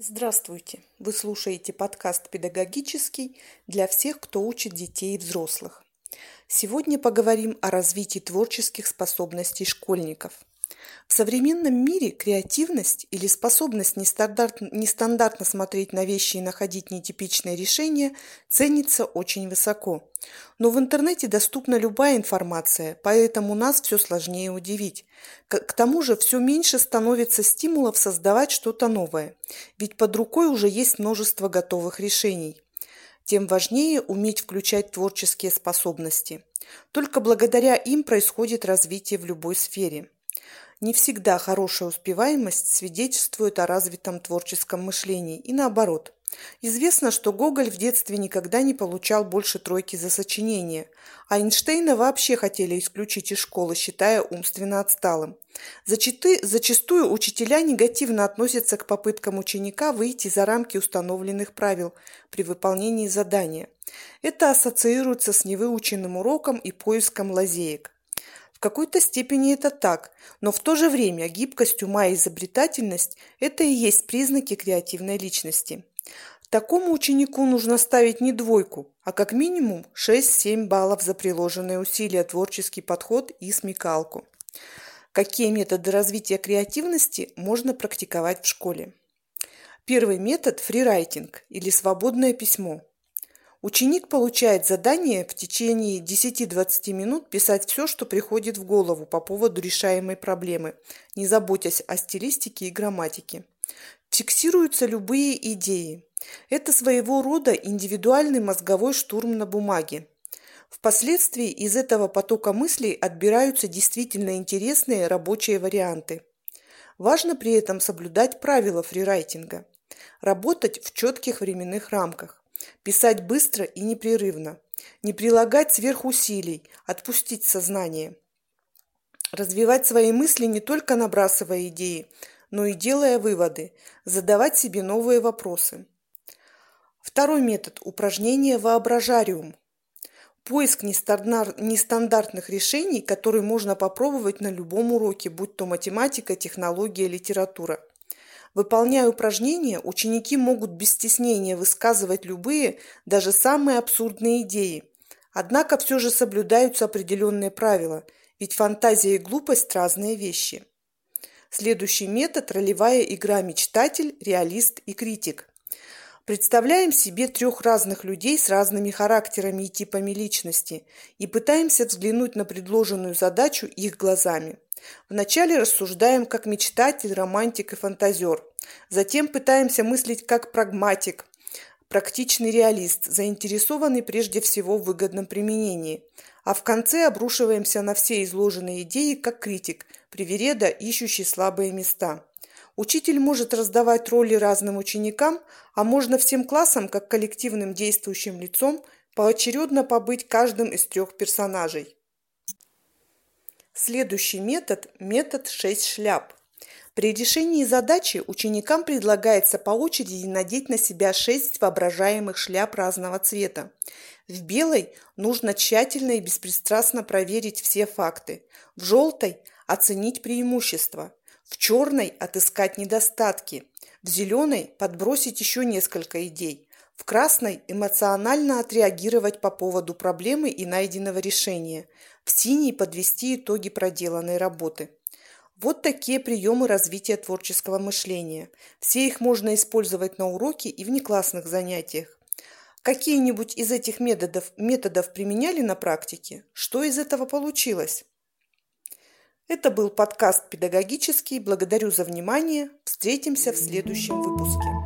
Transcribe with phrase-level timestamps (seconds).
[0.00, 0.78] Здравствуйте!
[1.00, 5.82] Вы слушаете подкаст «Педагогический» для всех, кто учит детей и взрослых.
[6.46, 10.34] Сегодня поговорим о развитии творческих способностей школьников.
[11.06, 18.14] В современном мире креативность или способность нестандартно смотреть на вещи и находить нетипичные решения
[18.48, 20.08] ценится очень высоко.
[20.58, 25.06] Но в интернете доступна любая информация, поэтому нас все сложнее удивить.
[25.48, 29.34] К, к тому же все меньше становится стимулов создавать что-то новое,
[29.78, 32.60] ведь под рукой уже есть множество готовых решений.
[33.24, 36.44] Тем важнее уметь включать творческие способности.
[36.92, 40.10] Только благодаря им происходит развитие в любой сфере.
[40.80, 46.12] Не всегда хорошая успеваемость свидетельствует о развитом творческом мышлении и наоборот.
[46.62, 50.88] Известно, что Гоголь в детстве никогда не получал больше тройки за сочинение,
[51.26, 55.36] а Эйнштейна вообще хотели исключить из школы, считая умственно отсталым.
[55.84, 61.92] Зачаты, зачастую учителя негативно относятся к попыткам ученика выйти за рамки установленных правил
[62.30, 63.68] при выполнении задания.
[64.22, 67.90] Это ассоциируется с невыученным уроком и поиском лазеек.
[68.58, 73.62] В какой-то степени это так, но в то же время гибкость ума и изобретательность– это
[73.62, 75.84] и есть признаки креативной личности.
[76.50, 82.80] Такому ученику нужно ставить не двойку, а как минимум 6-7 баллов за приложенные усилия, творческий
[82.80, 84.24] подход и смекалку.
[85.12, 88.92] Какие методы развития креативности можно практиковать в школе?
[89.84, 92.82] Первый метод– фрирайтинг или свободное письмо–
[93.60, 99.60] Ученик получает задание в течение 10-20 минут писать все, что приходит в голову по поводу
[99.60, 100.76] решаемой проблемы,
[101.16, 103.42] не заботясь о стилистике и грамматике.
[104.10, 106.04] Фиксируются любые идеи.
[106.50, 110.06] Это своего рода индивидуальный мозговой штурм на бумаге.
[110.70, 116.22] Впоследствии из этого потока мыслей отбираются действительно интересные рабочие варианты.
[116.96, 119.66] Важно при этом соблюдать правила фрирайтинга.
[120.20, 122.40] Работать в четких временных рамках.
[122.82, 124.58] Писать быстро и непрерывно.
[125.02, 128.16] Не прилагать сверхусилий, отпустить сознание.
[129.32, 132.06] Развивать свои мысли не только набрасывая идеи,
[132.50, 133.72] но и делая выводы,
[134.04, 135.86] задавать себе новые вопросы.
[137.02, 139.54] Второй метод– упражнение воображариум.
[140.44, 147.84] Поиск нестандартных решений, которые можно попробовать на любом уроке, будь то математика, технология, литература.
[148.54, 154.84] Выполняя упражнения, ученики могут без стеснения высказывать любые, даже самые абсурдные идеи.
[155.32, 158.04] Однако все же соблюдаются определенные правила,
[158.40, 160.64] ведь фантазия и глупость– разные вещи.
[161.50, 165.48] Следующий метод– ролевая игра «Мечтатель», «Реалист» и «Критик».
[166.28, 170.84] Представляем себе трех разных людей с разными характерами и типами личности
[171.16, 174.58] и пытаемся взглянуть на предложенную задачу их глазами.
[175.08, 178.44] Вначале рассуждаем как мечтатель, романтик и фантазер.
[178.90, 181.24] Затем пытаемся мыслить как прагматик,
[181.88, 186.04] практичный реалист, заинтересованный прежде всего в выгодном применении.
[186.44, 192.22] А в конце обрушиваемся на все изложенные идеи как критик, привереда, ищущий слабые места.
[192.78, 195.40] Учитель может раздавать роли разным ученикам,
[195.74, 198.84] а можно всем классам, как коллективным действующим лицом,
[199.16, 201.96] поочередно побыть каждым из трех персонажей.
[203.74, 206.32] Следующий метод– метод 6 шляп.
[206.94, 213.72] При решении задачи ученикам предлагается по очереди надеть на себя 6 воображаемых шляп разного цвета.
[214.28, 218.44] В белой нужно тщательно и беспристрастно проверить все факты.
[218.76, 221.12] В желтой– оценить преимущества.
[221.48, 223.64] В черной– отыскать недостатки.
[224.02, 226.68] В зеленой– подбросить еще несколько идей.
[226.94, 231.88] В красной эмоционально отреагировать по поводу проблемы и найденного решения.
[232.24, 234.90] В синей подвести итоги проделанной работы.
[235.56, 238.50] Вот такие приемы развития творческого мышления.
[238.78, 242.18] Все их можно использовать на уроке и внеклассных занятиях.
[242.82, 246.44] Какие-нибудь из этих методов, методов применяли на практике?
[246.52, 248.04] Что из этого получилось?
[249.48, 251.40] Это был подкаст «Педагогический».
[251.40, 252.68] Благодарю за внимание.
[252.84, 254.77] Встретимся в следующем выпуске.